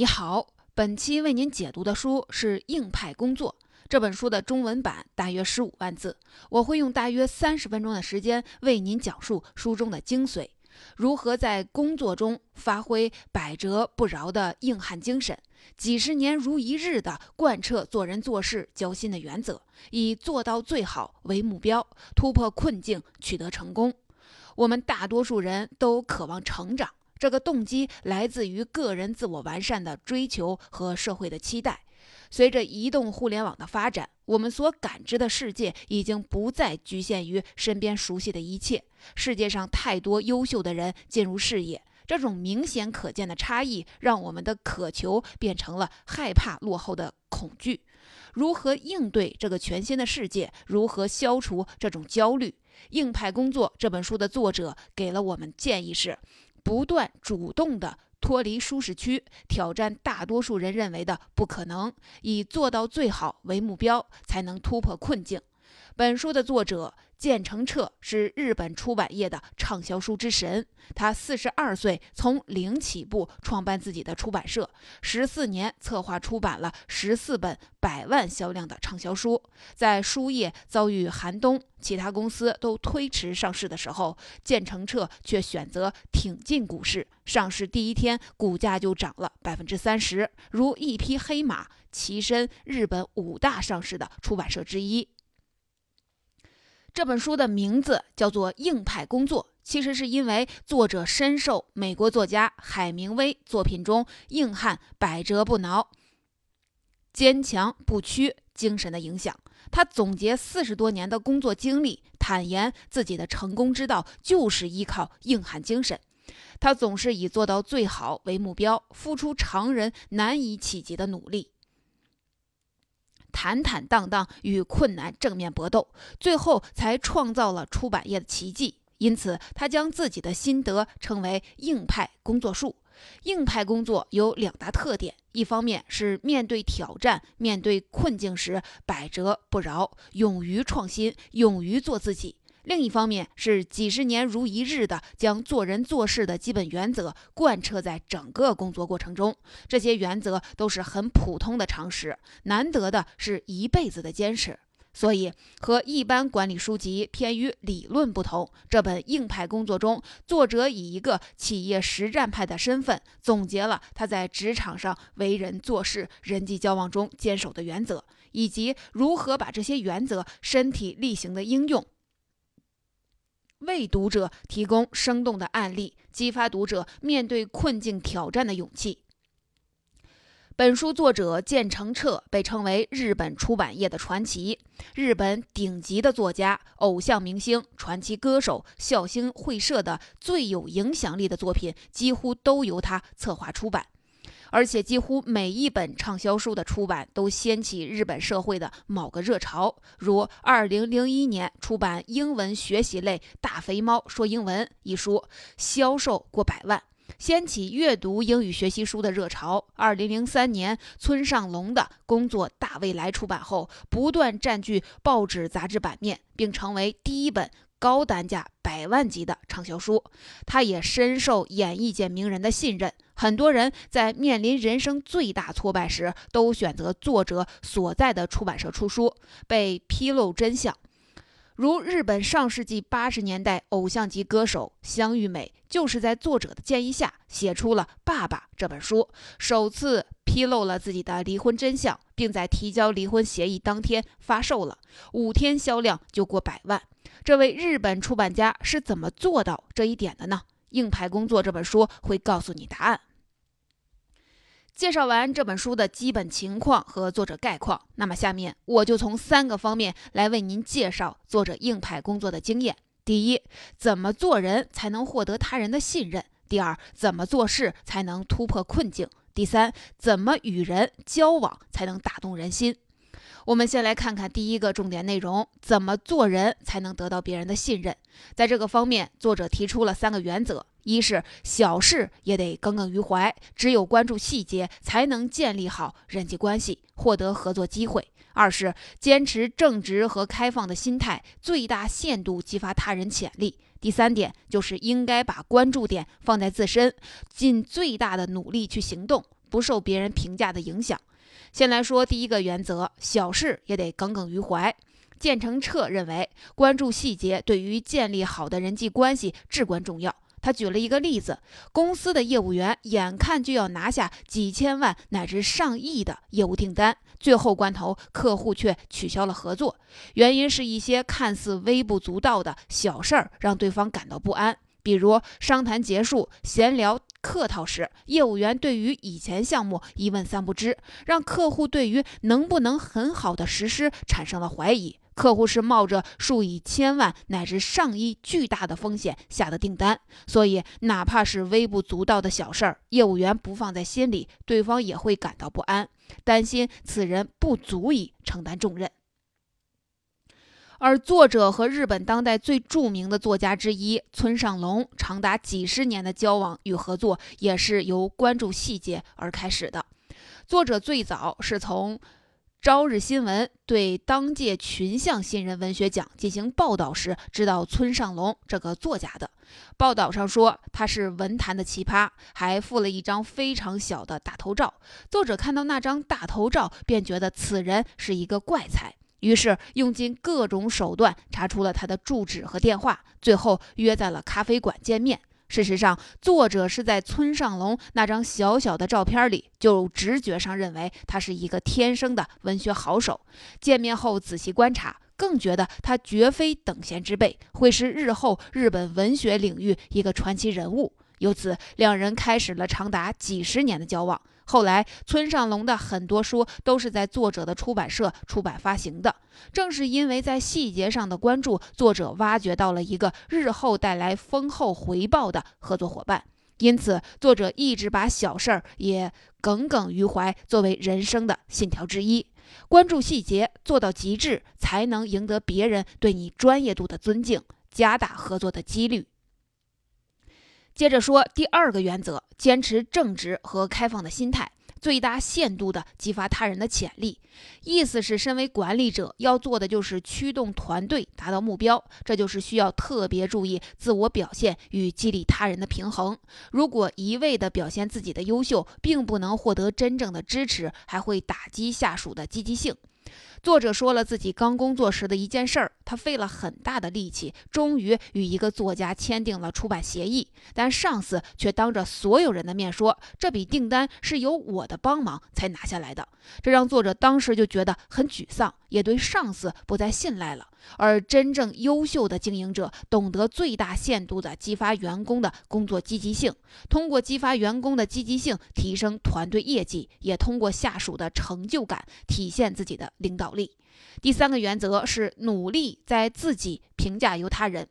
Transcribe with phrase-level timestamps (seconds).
[0.00, 3.54] 你好，本期为您解读的书是《硬派工作》
[3.86, 6.16] 这本书的中文版大约十五万字，
[6.48, 10.48] 我会用大约三十分钟的时间为您讲述书中的精髓，
[10.96, 15.38] 如何在工作中发挥百折不挠的硬汉精神，
[15.76, 19.60] 几十年如一日的贯彻做人做事交心的原则，
[19.90, 21.86] 以做到最好为目标，
[22.16, 23.92] 突破困境，取得成功。
[24.56, 26.88] 我们大多数人都渴望成长。
[27.20, 31.84] 这个动机来自于个人自我完善的追求和社会的期待。
[32.30, 38.82] 随着移动互联网的发展，我们所感知的世界已经不再局限于身边熟悉的一切。
[39.14, 47.82] 世界上太多优秀的人进入视野，这种明显可见的差异，让我们的渴求变成了害怕落后的恐惧。
[48.32, 50.50] 如何应对这个全新的世界？
[50.66, 52.48] 如何消除这种焦虑？
[52.90, 56.16] 《硬派工作》这本书的作者给了我们建议是。
[56.62, 61.92] 不断主动的脱离舒适区，挑战大多数人认为的不可能，
[62.22, 65.40] 以做到最好为目标，才能突破困境。
[66.00, 66.94] 本书的作者。
[67.18, 70.66] 建成彻是日本出版业的畅销书之神。
[70.94, 74.70] 他四十二岁从零起步创办自己的出版社，
[75.02, 79.42] 十四年策划出版了十四本百万销量的畅销书。
[79.74, 87.06] 在书业遭遇寒冬，其他公司都推迟上市的时候，建成彻却选择挺进股市。
[87.26, 95.06] 上市第一天，股价就涨了百分之三十，如一匹黑马，跻身日本五大上市的出版社之一。
[96.92, 105.88] 这本书的名字叫做《硬派工作》，其实是因为作者深受美国作家海明威作品中硬汉百折不挠、
[107.12, 109.38] 坚强不屈精神的影响。
[109.70, 115.98] 他总结四十多年的工作经历，坦言自己的成功之道就是依靠硬汉精神。
[116.58, 121.52] 他总是以做到最好为目标，付出常人难以企及的努力。
[123.30, 128.76] 坦坦荡荡与困难正面搏斗，最后才创造了出版业的奇迹。
[128.98, 132.76] 因此，他将自己的心得称为“硬派工作术”。
[133.24, 142.36] 硬派工作有两大特点：一方面是面对挑战、面对困境时百折不挠，勇于创新，勇于做自己。
[142.64, 154.58] 另一方面是几十年如一日的将做人做事的基本原则贯彻在整个工作过程中，这些原则都是很普通的常识，难得的是一辈子的坚持。
[154.92, 171.86] 所以和一般管理书籍偏于理论不同，这本硬派工作中，作者以一个企业实战派的身份，总结了他在职场上为人做事、人际交往中坚守的原则，以及如何把这些原则身体力行的应用。
[173.60, 178.98] 为读者提供生动的案例，激发读者面对困境挑战的勇气。
[180.56, 184.58] 本书作者建成彻被称为日本出版业的传奇，
[184.94, 193.86] 日本顶级的作家、偶像明星、传奇歌手、笑星会社的最有影响力的作品，几乎都由他策划出版。
[194.50, 205.24] 而且几乎每一本畅销书的出版都掀起日本社会的某个热潮，如2001年出版英文学习类《大肥猫说英文》一书，
[205.56, 206.82] 销售过百万，
[207.18, 209.66] 掀起阅读英语学习书的热潮。
[209.76, 217.50] 2003年村上龙的工作《大未来》出版后，不断占据报纸杂志版面，并成为第一本。
[217.80, 220.04] 高单价百万级的畅销书，
[220.44, 222.92] 他也深受演艺界名人的信任。
[223.20, 229.14] 很多人在面临人生最大挫败时，都选择作者所在的出版社出书，
[229.46, 230.74] 被披露真相。
[231.56, 239.06] 如日本上世纪八十年代偶像级歌手香玉美，就是在作者的建议下写出了《爸爸》这本书，
[239.38, 244.78] 首次披露了自己的离婚真相，并在提交离婚协议当天发售了，
[245.12, 246.80] 五天销量就过百万。
[247.22, 250.40] 这位日本出版家是怎么做到这一点的呢？
[250.70, 252.98] 硬派工作这本书会告诉你答案。
[254.80, 262.74] 介绍完这本书的基本情况和作者概况，那么下面我就从三个方面来为您介绍作者硬派工作的经验：
[263.04, 263.42] 第一，
[263.76, 272.74] 怎么做人才能获得他人的信任；第二，怎么做事才能突破困境；第三，怎么与人交往才能打动人心。
[273.44, 277.94] 我们先来看看第一个重点内容：怎么做人才能得到别人的信任？
[278.34, 293.50] 在这个方面，作者提出了三个原则：一是小事也得耿耿于怀，只有关注细节，才能建立好人际关系，获得合作机会；二是坚持正直和开放的心态，最大限度激发他人潜力；
[293.80, 296.94] 第三点就是应该把关注点放在自身，
[297.32, 299.24] 尽最大的努力去行动。
[299.50, 300.96] 不受别人评价的影响。
[301.52, 304.72] 先来说第一个原则，小事也得耿耿于怀。
[305.18, 310.14] 建成彻认为，关注细节对于建立好的人际关系至关重要。
[310.40, 311.38] 他举了一个例子：
[311.72, 319.76] 公司的业务员眼看就要拿下几千万乃至上亿的业务订单，最后关头客户却取消了合作，
[320.14, 324.56] 原因是一些看似微不足道的小事儿让对方感到不安。
[324.82, 334.96] 比如商谈结束、闲聊客套时，业务员对于以前项目一问三不知，让客户对于能不能很好的实施产生了怀疑。
[335.20, 345.86] 客户是冒着数以千万乃至上亿巨大的风险下的订单，所以哪怕是微不足道的小事儿，业务员不放在心里，对方也会感到不安，
[346.24, 348.90] 担心此人不足以承担重任。
[350.78, 359.84] 而作者和日本当代最著名的作家之一村上龙，长达几十年的交往与合作，也是由关注细节而开始的。
[360.46, 362.00] 作者最早是从。
[362.62, 369.30] 朝日新闻对当届群像新人文学奖进行报道时，知道村上龙这个作家的。
[369.78, 374.74] 报道上说他是文坛的奇葩，还附了一张非常小的大头照。
[375.10, 385.18] 作者看到那张大头照，便觉得此人是一个怪才，于是用尽各种手段查出了他的住址和电话，最后约在了咖啡馆见面。
[385.50, 393.20] 事实上，作者是在村上龙那张小小的照片里，就直觉上认为他是一个天生的文学好手。
[393.60, 400.92] 见面后仔细观察，更觉得他绝非等闲之辈，会是日后日本文学领域一个传奇人物。
[401.18, 404.22] 由此，两人开始了长达几十年的交往。
[404.50, 409.14] 后来，村上龙的很多书都是在作者的出版社出版发行的。
[409.52, 416.24] 正是因为在细节上的关注，作者挖掘到了一个日后带来丰厚回报的合作伙伴。
[416.58, 422.26] 因此，作者一直把小事儿也耿耿于怀，作为人生的信条之一。
[422.68, 429.06] 关注细节，做到极致，才能赢得别人对你专业度的尊敬，加大合作的几率。
[430.80, 434.50] 接着说第二个原则：坚持正直和开放的心态，
[434.80, 437.18] 最大限度地激发他人的潜力。
[437.64, 446.16] 意思是，身为管理者要做的就是驱动团队达到目标，这就是需要特别注意自我表现与激励他人的平衡。
[446.50, 452.74] 如果一味地表现自己的优秀，并不能获得真正的支持，还会打击下属的积极性。
[453.42, 466.06] 作者说了自己刚工作时的一件事儿，他费了很大的力气，终于与一个作家签订了出版协议，但上司却当着所有人的面说，这笔订单是由我的帮忙才拿下来的，
[466.42, 470.48] 这让作者当时就觉得很沮丧，也对上司不再信赖了。
[470.76, 476.34] 而真正优秀的经营者，懂得最大限度地激发员工的工作积极性，
[476.68, 483.52] 通过激发员工的积极性，提升团队业绩，也通过下属的成就感，体现自己的领导力。
[484.02, 487.66] 第三个原则是努力在自己，评价由他人。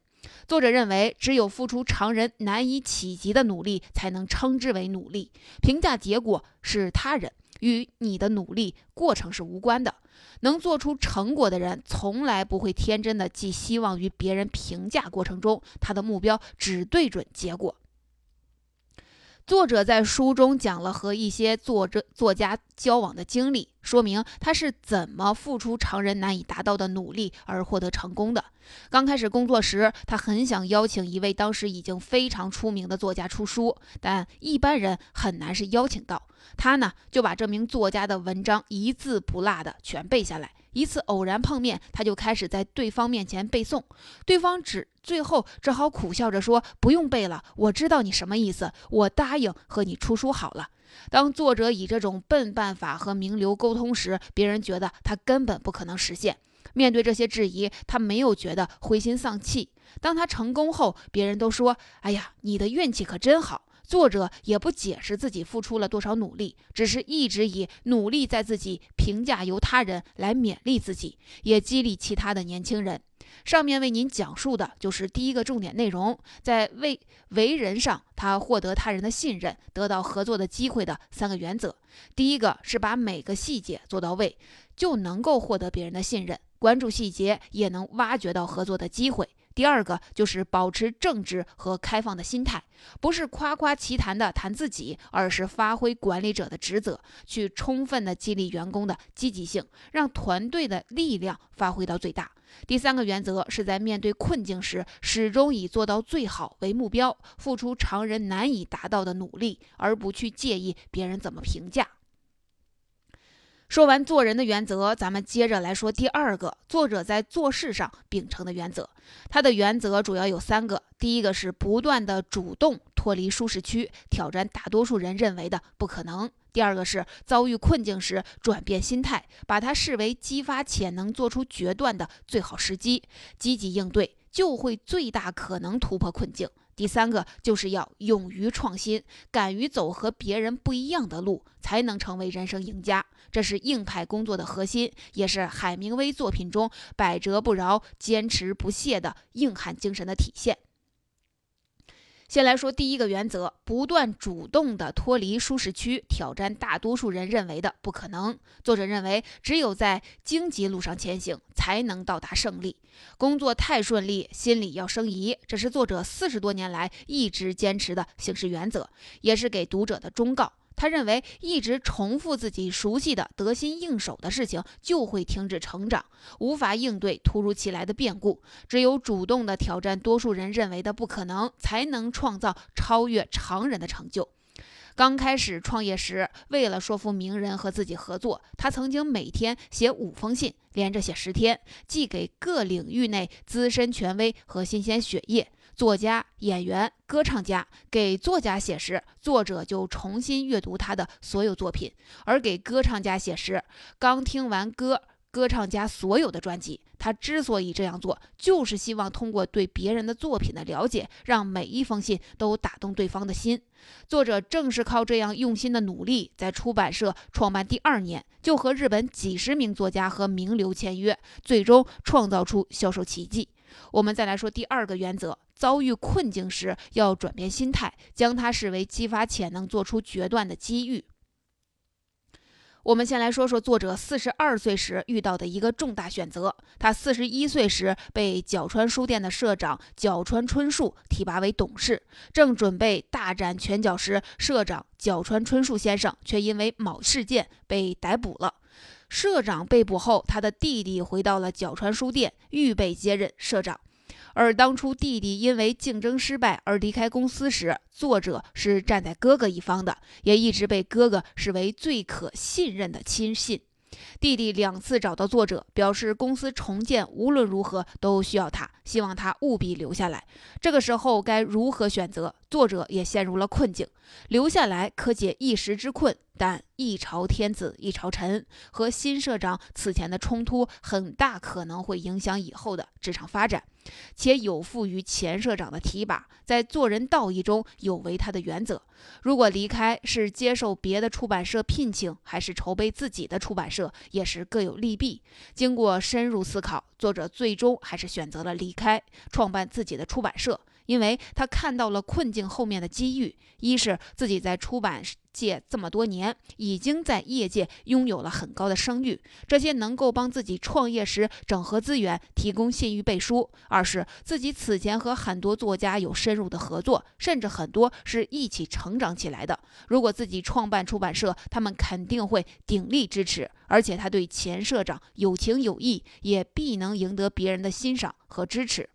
[0.47, 5.31] 作者认为，只有付出常人难以企及的努力，才能称之为努力。
[5.61, 7.31] 评价结果是他人，
[7.61, 9.95] 与你的努力过程是无关的。
[10.41, 17.75] 能做出成果的人，从来不会天真的寄希望于别人评价过程中，他的目标只对准结果。
[19.47, 28.45] 作者在书中讲了和一些作者作家交往的经历，说明他是怎么付出常人难以达到的努力而获得成功的。
[28.91, 36.21] 刚开始工作时，他很想邀请一位当时已经非常出名的作家出书，但一般人很难是邀请到。
[36.57, 40.51] 他呢，就把这名作家的文章一字不落的全背下来。
[40.73, 43.83] 一次偶然碰面，他就开始在对方面前背诵，
[44.25, 50.69] 对方只最后只好苦笑着说：“不用背了，我知道你什么意思，我答应和你出书好了。”
[51.09, 56.37] 当作者以这种笨办法和名流沟通时，别人觉得他根本不可能实现。
[56.73, 59.69] 面对这些质疑，他没有觉得灰心丧气。
[59.99, 73.01] 当他成功后，别人都说：“哎呀，你的运气可真好。”作者也不解释自己付出了多少努力，只是一直以努力在自己，评价由他人来勉励自己，也激励其他的年轻人。
[73.43, 81.75] 上面为您讲述的就是第一个重点内容，在为为人上，他获得他人的信任，得到合作的机会的三个原则。
[82.15, 84.37] 第一个是把每个细节做到位，
[84.75, 89.27] 就能够获得别人的信任，关注细节也能挖掘到合作的机会。
[89.59, 92.63] 第二个就是保持正直和开放的心态，
[93.01, 99.61] 不是夸夸其谈的谈自己，而是发挥管理者的职责，去充分的激励员工的积极性，
[99.91, 102.31] 让团队的力量发挥到最大。
[102.65, 111.85] 第三个原则是在面对困境时，始终以做到最好为目标，付出常人难以达到的努力，而不去介意别人怎么评价。
[113.69, 118.89] 说完做人的原则，咱们接着来说第二个作者在做事上秉承的原则。
[119.29, 133.03] 他的原则主要有三个：第一个是不断的主动脱离舒适区，挑战大多数人认为的不可能；第二个是遭遇困境时转变心态，把它视为激发潜能、做出决断的最好时机，
[133.37, 136.49] 积极应对，就会最大可能突破困境。
[136.79, 143.05] 第三个就是要勇于创新，敢于走和别人不一样的路，才能成为人生赢家。
[143.29, 150.57] 这是硬派工作的核心，也是海明威作品中百折不挠、坚持不懈的硬汉精神的体现。
[152.29, 158.37] 先来说第一个原则：不断主动的脱离舒适区，挑战大多数人认为的不可能。
[158.63, 162.75] 作者认为，只有在荆棘路上前行，才能到达胜利。
[163.17, 168.87] 工作太顺利，心里要生疑，这是作者四十多年来一直坚持的行事原则，
[169.21, 170.53] 也是给读者的忠告。
[170.79, 176.05] 他认为，一直重复自己熟悉的、得心应手的事情，就会停止成长，
[176.39, 178.41] 无法应对突如其来的变故。
[178.65, 184.29] 只有主动的挑战多数人认为的不可能，才能创造超越常人的成就。
[184.95, 191.59] 刚开始创业时，为了说服名人和自己合作，他曾经每天写五封信，连着写十天，
[191.89, 195.51] 寄给各领域内资深权威和新鲜血液。
[195.79, 201.89] 作家、演员、歌唱家给作家写诗，作者就重新阅读他的所有作品；
[202.25, 203.63] 而给歌唱家写诗，
[203.97, 206.81] 刚听完歌歌唱家所有的专辑。
[206.97, 213.61] 他之所以这样做，就是希望通过对别人的作品的了解，让每一封信都打动对方的心。
[214.05, 223.47] 作者正是靠这样用心的努力，在出版社创办第二年，就和日本几十名作家和名流签约，最终创造出销售奇迹。
[223.93, 225.39] 我们再来说第二个原则。
[225.59, 231.03] 遭遇困境时，要转变心态，将它视为激发潜能、做出决断的机遇。
[232.83, 236.55] 我们先来说说作者四十二岁时遇到的一个重大选择。
[236.79, 242.01] 他四十一岁时被角川书店的社长角川春树提拔为董事，
[242.31, 248.55] 正准备大展拳脚时，社长角川春树先生却因为某事件被逮捕了。
[249.09, 253.77] 社长被捕后，他的弟弟回到了角川书店，预备接任社长。
[254.39, 263.59] 而当初弟弟因为竞争失败而离开公司时，作者是站在哥哥一方的，也一直被哥哥视为最可信任的亲信。
[264.17, 270.25] 弟弟两次找到作者，表示公司重建无论如何都需要他，希望他务必留下来。
[270.61, 272.33] 这个时候该如何选择？
[272.49, 273.85] 作者也陷入了困境。
[274.29, 283.61] 留下来可解一时之困，但一朝天子一朝臣，和新社长此前的冲突很大可能会影响以后的职场发展。
[284.15, 288.81] 且有负于前社长的提拔，在做人道义中有违他的原则。
[289.23, 295.21] 如果离开是接受别的出版社聘请，还是筹备自己的出版社，也是各有利弊。
[295.53, 300.59] 经过深入思考，作者最终还是选择了离开，创办自己的出版社。
[300.89, 319.59] 因为他看到了困境后面的机遇，一是自己在出版界这么多年，已经在业界拥有了很高的声誉，这些能够帮自己创业时整合资源，提供信誉背书；二是自己此前和很多作家有深入的合作，甚至很多是一起成长起来的。
[319.89, 328.89] 如果自己创办出版社，他们肯定会鼎力支持，而且他对前社长有情有义，也必能赢得别人的欣赏和支持。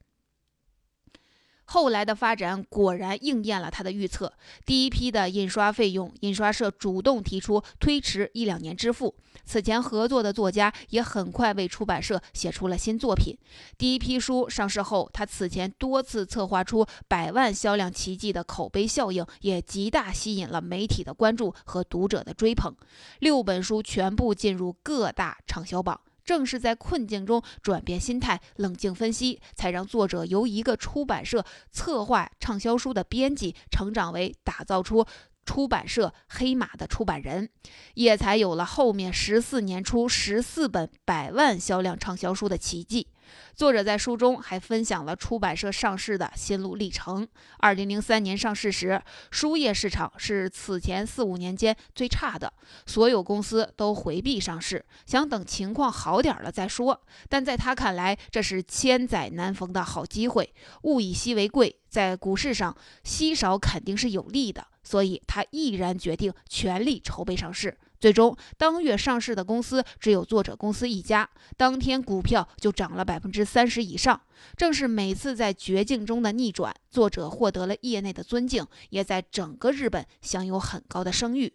[1.64, 4.32] 后来的发展果然应验了他的预测。
[4.64, 9.14] 第一批的印刷费用，印刷社主动提出推迟一两年支付。
[9.44, 13.36] 此前合作的作家也很快为出版社写出了新作品。
[13.76, 22.74] 第一批书上市后，他此前多次策划出百万销量奇迹的口碑效应，也极大吸引了媒体的关注和读者的追捧。
[23.18, 26.00] 六本书全部进入各大畅销榜。
[26.24, 35.04] 正是在困境中转变心态、冷静分析，才让作者由一个出版社策划畅销书的编辑，成长为打造出
[35.44, 37.48] 出版社黑马的出版人，
[37.94, 43.08] 也才有了后面十四年出十四本百万销量畅销书的奇迹。
[43.54, 47.26] 作者在书中还分享了出版社上市的心路历程。
[47.58, 52.52] 二零零三年上市时，书业市场是此前四五年间最差的，
[52.86, 57.00] 所有公司都回避上市，想等情况好点了再说。
[57.28, 64.66] 但在他看来，这是千载难逢的好机会，物以稀为贵，在股市上稀少肯定是有利的。
[64.84, 67.76] 所以他毅然决定全力筹备上市。
[67.98, 74.20] 最终，当月上市的公司只有作者公司一家，当天股票就涨了百分之三十以上。
[74.56, 81.54] 正是每次在绝境中的逆转，作者获得了业内的尊敬，也在整个日本享有很高的声誉。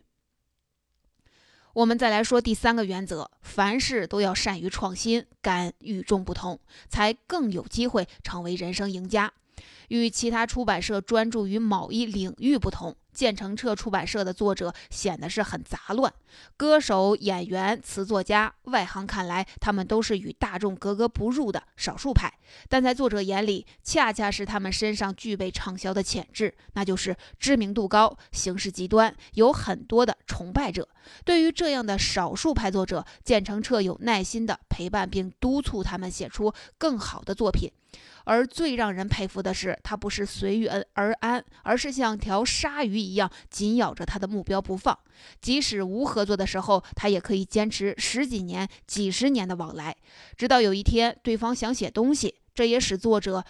[1.73, 6.59] 我们再来说第三个原则：凡事都要善于创新，敢与众不同，
[6.89, 9.31] 才更有机会成为人生赢家。
[9.89, 12.95] 与其他出版社专注于某一领域不同。
[13.11, 16.13] 建成彻出版社的作者显得是很杂乱，
[16.55, 22.31] 歌手、演员、词作家，外行看来他们都是与大众格格不入的少数派，
[22.69, 30.87] 但在作者眼里，恰恰是他们身上具备畅销的潜质，那就是知名度高、行事极端，有很多的崇拜者。
[31.25, 37.69] 对于这样的少数派作者，建成彻有耐心地陪伴并督促他们写出更好的作品。
[38.25, 44.97] 而最让人佩服的是，他不是随遇而安，而是像条鲨鱼一样紧咬着他的目标不放。
[45.41, 49.95] 即使无合作的时候，他也可以坚持十几年、几十年的往来，
[50.37, 52.35] 直到有一天对方想写东西。
[52.53, 53.43] 这也使作者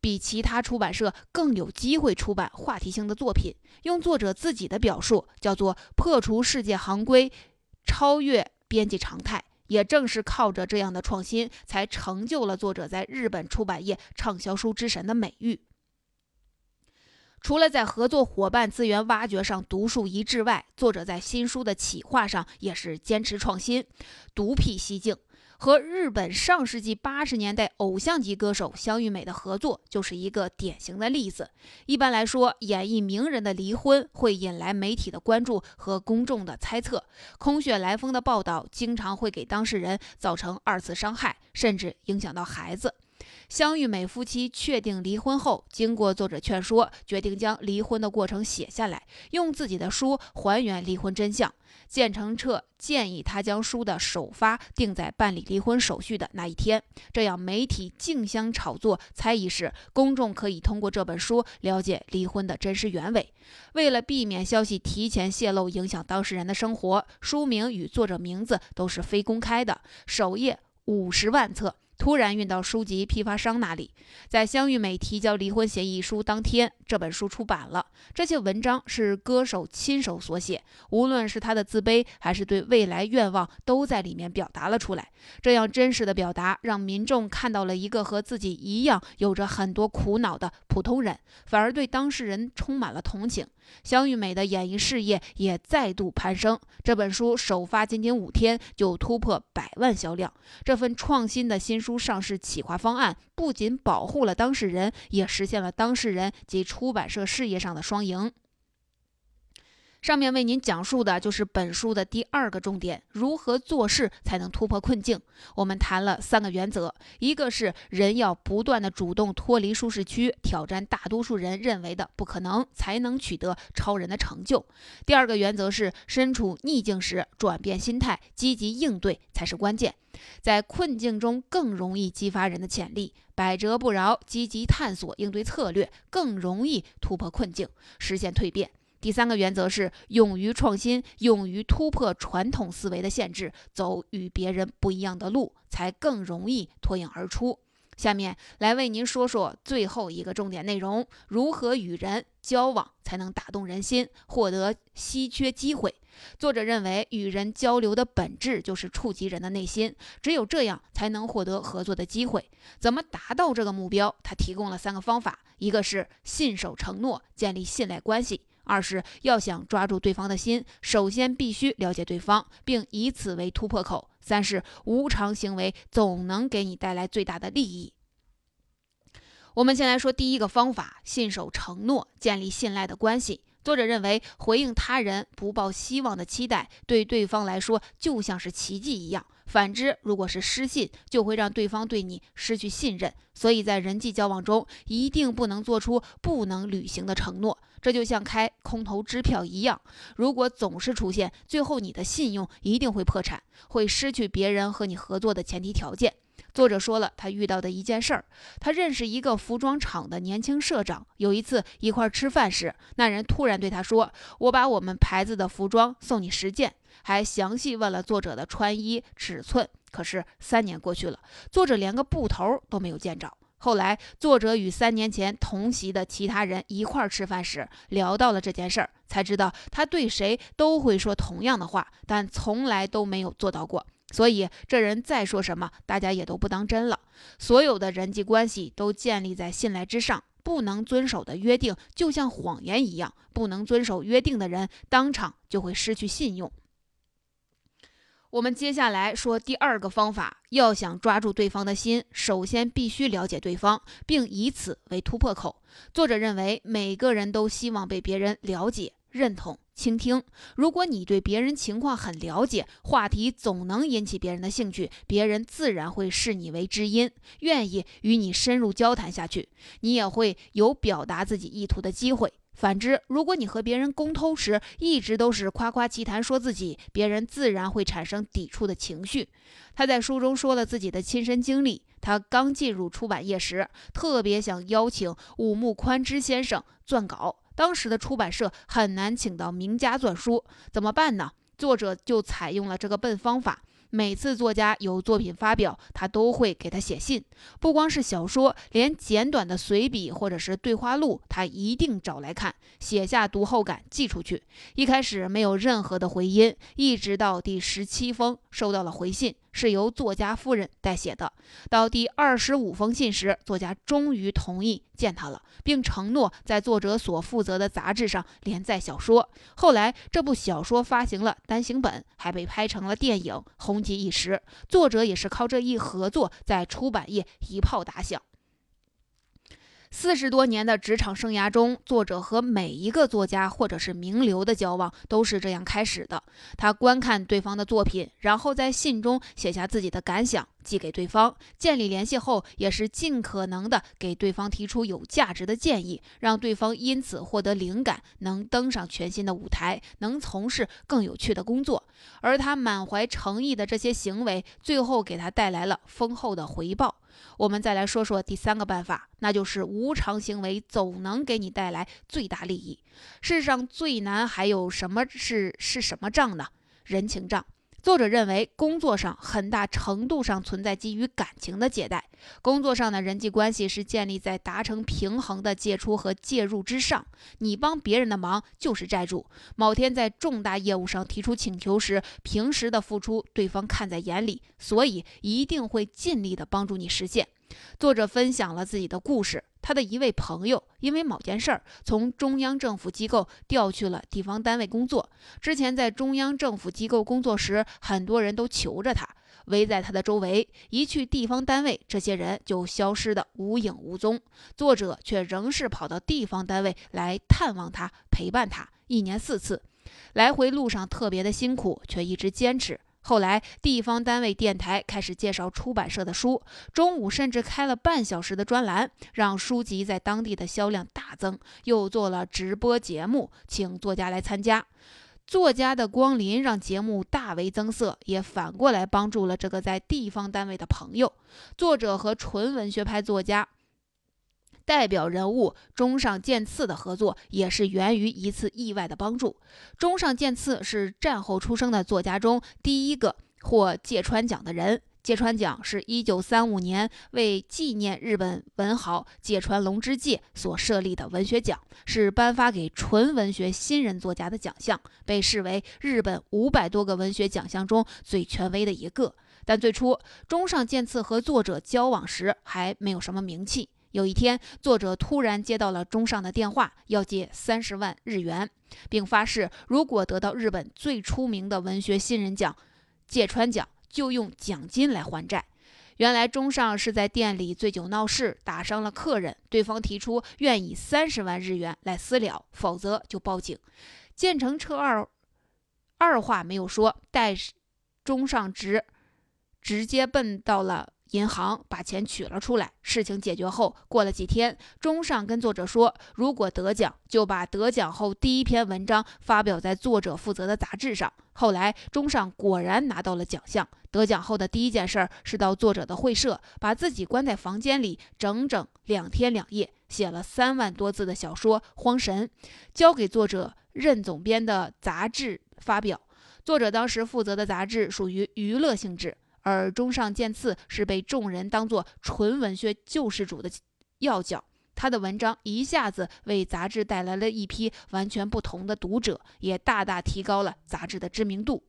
[0.00, 3.54] 比其他出版社更有机会出版话题性的作品。
[3.84, 7.32] 用作者自己的表述，叫做破除世界行规，
[7.86, 9.42] 超越编辑常态。
[9.68, 15.60] 也正是靠着这样的创新，才成就了作者在日本出版业畅销书之神的美誉。
[17.40, 23.84] 除了在合作伙伴资源挖掘上独树一帜外，作者在新书的企划上也是坚持创新，
[24.34, 25.16] 独辟蹊径。
[25.60, 31.50] 和日本上世纪八十年代偶像级歌手香玉美的合作就是一个典型的例子。
[31.86, 37.02] 一般来说，演绎名人的离婚会引来媒体的关注和公众的猜测，
[37.38, 42.94] 空穴来风的报道经常会给当事人造成二次伤害，甚至影响到孩子。
[43.48, 51.52] 香玉美夫妻确定离婚后，经过作者劝说，决定将离婚的过程写下来，用自己的书还原离婚真相。
[51.88, 63.32] 建成彻建议他将书的首发定在办理离婚手续的那一天，这样媒体竞相炒作、猜疑时，公众可以通过这本书了解离婚的真实原委。
[63.72, 71.74] 为了避免消息提前泄露，影响当事人的生活，书名与作者名字都是非公开的，首页五十万册。
[71.98, 73.90] 突然运到书籍批发商那里，
[74.28, 77.84] 在香玉美提交离婚协议书当天，这本书出版了。
[78.14, 85.10] 这些文章是歌手亲手所写，无论是他的自卑，还是对未来愿望，都在里面表达了出来。
[85.42, 93.44] 这样真实的表达，让民众看到了一个和自己一样有着很多苦恼的普通人，反而对当事人充满了同情。
[93.82, 96.58] 香玉美的演艺事业也再度攀升。
[96.82, 100.32] 这本书首发仅仅五天就突破百万销量。
[100.64, 108.32] 这份创新的新书上市企划方案，不仅保护了当事人，也实现了当事人及出版社事业上的双赢。
[110.00, 115.20] 上面为您讲述的就是本书的第二个重点：如何做事才能突破困境。
[115.56, 124.64] 我们谈了三个原则，一个是人要不断的主动脱离舒适区，挑战大多数人认为的不可能，才能取得超人的成就；
[125.04, 129.94] 第二个原则是身处逆境时转变心态，积极应对才是关键。
[130.40, 138.70] 在困境中更容易激发人的潜力，百折不挠，积极探索应对策略，更容易突破困境，实现蜕变。
[139.00, 147.58] 第三个原则是勇于创新，勇于突破传统思维的限制，走与别人不一样的路，才更容易脱颖而出。
[147.96, 155.92] 下面来为您说说最后一个重点内容：如何与人交往才能打动人心，获得稀缺机会。
[156.36, 162.48] 作者认为，与人交流的本质就是触及人的内心，只有这样才能获得合作的机会。
[162.78, 164.14] 怎么达到这个目标？
[164.22, 168.42] 他提供了三个方法：一个是信守承诺，建立信赖关系。
[168.68, 174.10] 二是要想抓住对方的心，首先必须了解对方，并以此为突破口。
[174.20, 177.94] 三是无偿行为总能给你带来最大的利益。
[179.54, 183.40] 我们先来说第一个方法：信守承诺，建立信赖的关系。
[183.64, 189.26] 作者认为，回应他人不抱希望的期待，对对方来说就像是奇迹一样。
[189.48, 193.12] 反之，如果是失信，就会让对方对你失去信任。
[193.34, 197.58] 所以在人际交往中，一定不能做出不能履行的承诺。
[197.80, 199.80] 这就像开空头支票一样，
[200.16, 206.12] 如果总是出现，最后你的信用一定会破产，会失去别人和你合作的前提条件。
[206.52, 208.24] 作者说了他遇到的一件事儿：
[208.60, 219.68] 他认识一个服装厂的年轻社长，有一次一块吃饭时，那人突然对他说：“我把我们牌子的服装送你十件。”还详细问了作者的穿衣尺寸。
[219.90, 221.18] 可是三年过去了，
[221.50, 223.32] 作者连个布头都没有见着。
[223.60, 233.84] 后来，作者与三年前同席的其他人一块儿吃饭时，聊到了这件事儿，才知道他对谁都会说同样的话，但从来都没有做到过。
[234.12, 237.00] 所以，这人再说什么，大家也都不当真了。
[237.38, 246.50] 所有的人际关系都建立在信赖之上，不能遵守的约定就像谎言一样，不能遵守约定的人当场就会失去信用。
[248.30, 255.62] 我们接下来说第二个方法，要想抓住对方的心，首先必须了解对方，并以此为突破口。
[255.94, 260.22] 作者认为，每个人都希望被别人了解、认同、倾听。
[260.56, 267.10] 如果你对别人情况很了解，话题总能引起别人的兴趣，别人自然会视你为知音，
[267.40, 269.48] 愿意与你深入交谈下去，
[269.80, 272.30] 你也会有表达自己意图的机会。
[272.58, 279.28] 反之，如果你和别人沟通时一直都是夸夸其谈，说自己，别人自然会产生抵触的情绪。
[279.76, 291.30] 他在书中说了自己的亲身经历：他刚进入出版业时，特别想邀请武木宽之先生撰稿，当时的出版社很难请到名家撰书，怎么办呢？
[291.56, 293.62] 作者就采用了这个笨方法。
[293.90, 297.24] 每次作家有作品发表，他都会给他写信。
[297.60, 304.42] 不光是小说，连简短的随笔或者是对话录，他一定找来看，写下读后感寄出去。
[304.74, 309.34] 一开始没有任何的回音，一直到第十七封收到了回信。
[309.52, 311.32] 是由作家夫人代写的。
[311.68, 319.28] 到第二十五封信时，作家终于同意见他了，并承诺在作者所负责的杂志上连载小说。
[319.56, 324.40] 后来，这部小说发行了单行本，还被拍成了电影，红极一时。
[324.68, 328.20] 作者也是靠这一合作，在出版业一炮打响。
[329.90, 336.22] 四十多年的职场生涯中，作者和每一个作家或者是名流的交往都是这样开始的。
[336.56, 341.34] 他观看对方的作品，然后在信中写下自己的感想，寄给对方。
[341.56, 351.82] 建立联系后，也是尽可能的给对方提出有价值的建议，让对方因此获得灵感，能登上全新的舞台，能从事更有趣的工作。
[352.20, 356.96] 而他满怀诚意的这些行为，最后给他带来了丰厚的回报。
[357.38, 362.78] 我们再来说说第三个办法，那就是无偿行为总能给你带来最大利益。
[363.20, 366.46] 世上最难还有什么是是什么账呢？
[366.84, 367.44] 人情账。
[367.88, 372.04] 作者认为，工作上很大程度上存在基于感情的借贷。
[372.42, 377.06] 工作上的人际关系是建立在达成平衡的借出和介入之上。
[377.38, 379.24] 你帮别人的忙就是债主。
[379.56, 387.26] 某天在重大业务上提出请求时，平时的付出对方看在眼里，所以一定会尽力的帮助你实现。
[387.80, 389.42] 作者分享了自己的故事。
[389.60, 395.10] 他的一位朋友因为某件事儿，从中央政府机构调去了地方单位工作。
[395.40, 399.08] 之前在中央政府机构工作时，很多人都求着他，
[399.46, 400.48] 围在他的周围。
[400.70, 404.20] 一去地方单位，这些人就消失得无影无踪。
[404.56, 409.62] 作者却仍是跑到地方单位来探望他，陪伴他，一年四次，
[410.14, 412.78] 来回路上特别的辛苦，却一直坚持。
[413.08, 416.42] 后来，地方单位电台开始介绍出版社的书，
[416.74, 421.38] 中午甚至开了半小时的专栏，让书籍在当地的销量大增。
[421.64, 424.62] 又做了直播节目，请作家来参加。
[425.26, 431.10] 作家的光临让节目大为增色，也反过来帮助了这个在地方单位的朋友。
[431.56, 433.48] 作者和纯文学派作家。
[434.68, 439.34] 代表人物中上健次的合作也是源于一次意外的帮助。
[439.78, 444.82] 中上健次是战后出生的作家中第一个获芥川奖的人。
[445.02, 459.14] 芥川奖是一九三五年为纪念日本文豪芥川龙之介所设立的文学奖，是颁发给纯文学新人作家的奖项，被视为日本五百多个文学奖项中最权威的一个。
[459.46, 463.70] 但最初中上健次和作者交往时还没有什么名气。
[463.92, 468.48] 有一天，作者突然接到了中上的电话，要借三十万日元，
[468.90, 472.54] 并发誓如果得到日本最出名的文学新人奖——
[473.08, 475.44] 芥川奖，就用奖金来还债。
[475.96, 483.58] 原来中上是在店里醉酒闹事，打伤了客人，对方提出愿以三十万日元来私了，否则就报警。
[484.14, 485.08] 建成车二
[485.96, 487.34] 二话没有说，带
[488.04, 488.84] 中上直
[489.60, 490.92] 直接奔到了。
[491.10, 492.72] 银行把钱取了出来。
[492.82, 501.12] 事情解决后，过了几天，中上跟作者说，如果得奖，就把得奖后第一篇文章发表在作者负责的杂志上。
[501.34, 503.66] 后来，中上果然拿到了奖项。
[503.90, 512.26] 得奖后的第一件事是到作者的会社，把自己关在房间里，整整两天两夜，写了三万多字的小说《荒神》，
[512.74, 515.98] 交给作者任总编的杂志发表。
[516.44, 519.16] 作者当时负责的杂志属于娱乐性质。
[519.48, 523.50] 而中上健次是被众人当作纯文学救世主的
[524.00, 524.44] 要角。
[524.74, 531.64] 他的文章一下子为杂志带来了一批完全不同的读者，也大大提高了杂志的知名度。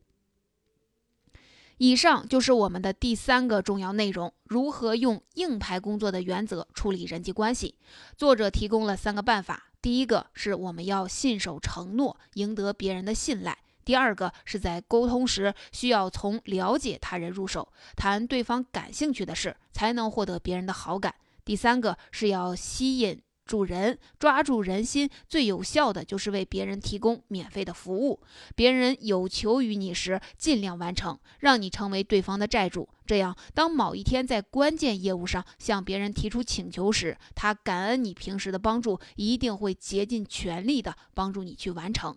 [1.77, 7.75] 以上就是我们的第三个重要内容：如何用硬派工作的原则处理人际关系。
[8.17, 21.11] 作者提供了三个办法：第一个是我们要信守承诺，赢得别人的信赖；第二个是在沟通时需要从了解他人入手，谈对方感兴趣的事，才能获得别人的好感；
[21.43, 23.21] 第三个是要吸引。
[23.45, 28.21] 住人抓住人心最有效的就是为别人提供免费的服务，
[28.55, 32.87] 别人有求于你时尽量完成，让你成为对方的债主。
[33.07, 42.15] 这样，当某一天在关键业务上向别人提出请求时，他感恩你平时的帮助，一定会竭尽全力的帮助你去完成。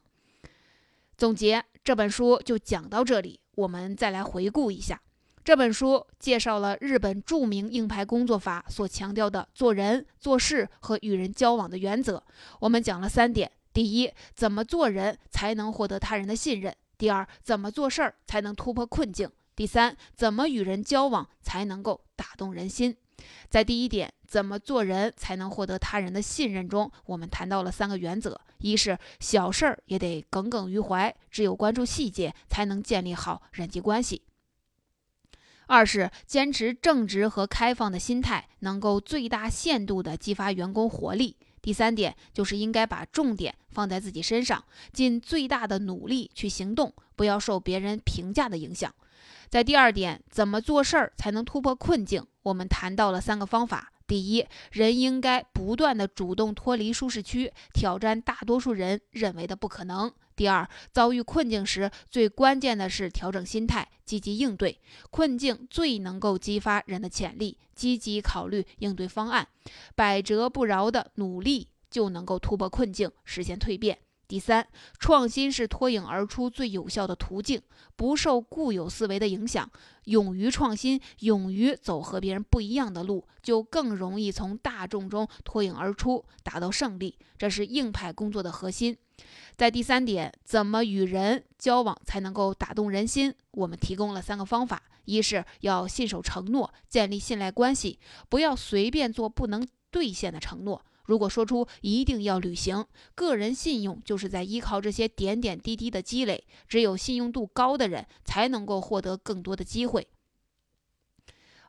[1.22, 5.00] 总结这本书就讲到这里，我们再来回顾一下。
[5.44, 12.20] 这本书介绍了日本著名硬派工作法所强调的做人做事和与人交往的原则。
[12.58, 22.96] 我们讲了三点：第一，怎么做人才能获得他人的信任；第二，怎么做事儿才能突破困境；第三，怎么与人交往才能够打动人心。
[23.52, 34.22] 在第一点，怎么做人才能获得他人的信任中，我们谈到了三个原则：一是小事儿也得耿耿于怀，只有关注细节，才能建立好人际关系。
[35.66, 41.36] 二是坚持正直和开放的心态，能够最大限度地激发员工活力。
[41.60, 48.90] 第三点就是应该把重点放在自己身上，尽最大的努力去行动，不要受别人评价的影响。
[49.50, 52.26] 在第二点，怎么做事儿才能突破困境？
[52.42, 53.92] 我们谈到了三个方法。
[54.06, 60.12] 第一，人应该不断的主动脱离舒适区，挑战大多数人认为的不可能。
[60.34, 64.80] 第二，遭遇困境时，最关键的是调整心态，积极应对。
[65.10, 69.46] 困境最能够激发人的潜力，积极考虑应对方案，
[69.94, 73.98] 百折不挠的努力就能够突破困境，实现蜕变。
[74.32, 74.66] 第三，
[74.98, 77.60] 创新是脱颖而出最有效的途径，
[77.96, 79.70] 不受固有思维的影响，
[80.04, 87.18] 勇于创新，勇于走和别人不一样的路，就更容易从大众中脱颖而出，达到胜利。
[87.36, 88.96] 这是硬派工作的核心。
[89.54, 93.34] 在第三点，怎么与人交往才能够打动人心？
[93.50, 97.98] 我们提供了三个方法：一是要信守承诺，建立信赖关系，
[98.30, 100.82] 不要随便做不能兑现的承诺。
[101.04, 106.44] 如果说出一定要履行，个人信用就是在依靠这些点点滴滴的积累。
[106.68, 110.08] 只有信用度高的人，才能够获得更多的机会。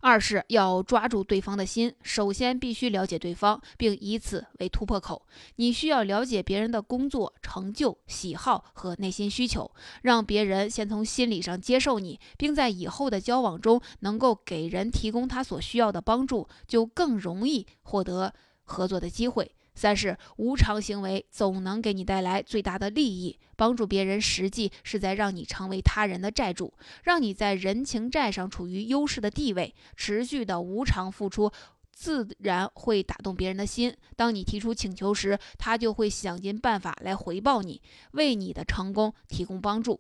[0.06, 5.26] 二是要抓住对方的心，首先必须了解对方，并以此为突破口。
[5.56, 18.34] 你需要了解别人的工作成就、喜好和内心需求，让别人先从心理上接受你，并在以后的交往中能够给人提供他所需要的帮助，就更容易获得。
[18.64, 19.52] 合作的机会。
[19.76, 26.72] 三是无偿行为总能给你带来最大的利益，帮助别人实际是在让你成为他人的债主，
[27.04, 29.74] 让你在人情债上处于优势的地位。
[29.98, 31.52] 持续的无偿付出，
[31.92, 33.92] 自然会打动别人的心。
[34.16, 40.00] 当你提出请求时，他就会想尽办法来回报你，为你的成功提供帮助。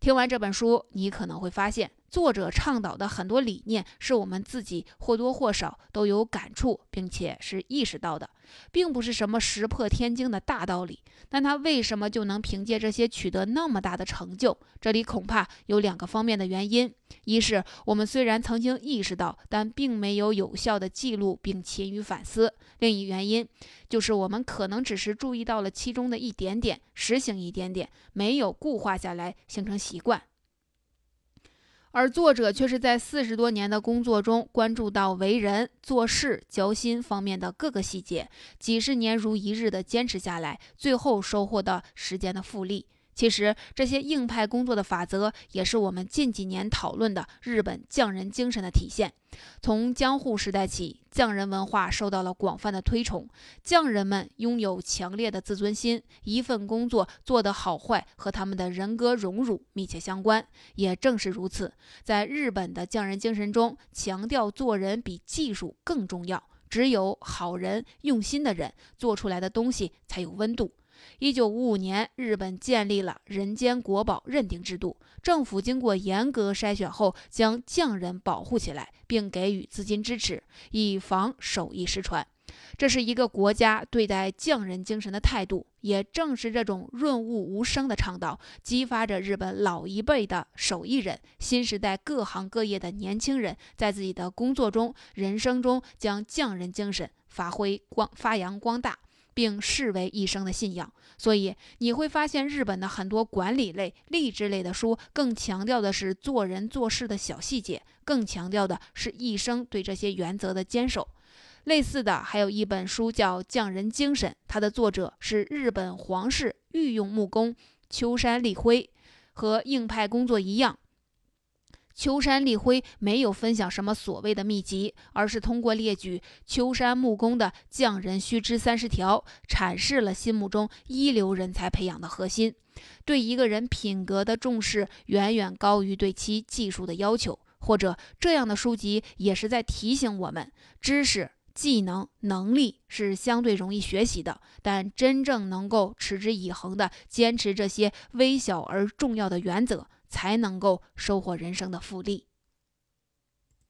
[0.00, 1.88] 听完这本书，你可能会发现。
[2.14, 8.30] 作者倡导的很多理念，是我们自己或多或少都有感触，并且是意识到的，
[8.70, 11.00] 并不是什么石破天惊的大道理。
[11.28, 14.56] 但他为什么就能凭借这些取得那么大的成就？
[14.80, 22.46] 这里恐怕有两个方面的原因：一是我们虽然曾经意识到，但并没有有效的记录并勤于反思；
[22.78, 23.44] 另一原因
[23.88, 30.22] 就是我们可能只是注意到了其中的一点点，实行一点点，没有固化下来，形成习惯。
[31.96, 38.28] 而作者却是在四十多年的工作中，关注到为人、做事、交心方面的各个细节，
[38.58, 42.84] 几十年如一日的坚持下来，最后收获的时间的复利。
[43.14, 49.12] 其实，这些硬派工作的法则，也是我们近几年讨论的日本匠人精神的体现。
[49.60, 53.28] 从江户时代起，匠人文化受到了广泛的推崇，
[53.62, 60.46] 匠人们拥有强烈的自尊心，一份工作做得好坏和他们的人格荣辱密切相关。
[60.76, 61.72] 也正是如此，
[62.04, 70.72] 在日本的匠人精神中，强调做人比技术更重要，只有好人、用心的人做出来的东西才有温度。
[71.18, 74.96] 一九五五年，日本建立了人间国宝认定制度。
[75.22, 82.26] 政府经过严格筛选后，将匠人保护起来，并给予资金支持，以防手艺失传。
[82.76, 85.66] 这是一个国家对待匠人精神的态度。
[85.80, 98.98] 也正是这种润物无声的倡导，激发着日本老一辈的手艺人、新时代各行各业的年轻人，在自己的工作中、人生中将匠人精神发挥光、发扬光大，
[99.34, 100.90] 并视为一生的信仰。
[101.18, 111.06] 所以你会发现，日本的很多管理类、励志类的书，更强调的是做人做事的小细节，更强调的是一生对这些原则的坚守。
[111.64, 117.54] 类似的还有一本书叫《匠人精神》，它的作者是日本皇室御用木工
[117.90, 118.88] 秋山立辉。
[119.36, 120.78] 和硬派工作一样，
[121.94, 132.54] 秋山立辉没有分享什么所谓的秘籍，而是通过列举秋山木工的匠人须知三十条，阐释了心目中一流人才培养的核心。
[133.04, 137.38] 对一个人品格的重视，远远高于对其技术的要求。
[137.60, 141.30] 或者这样的书籍也是在提醒我们，知识。
[141.54, 152.28] 技能能力是相对容易学习的，但真正能够持之以恒地坚持这些微小而重要的原则，才能够收获人生的复利。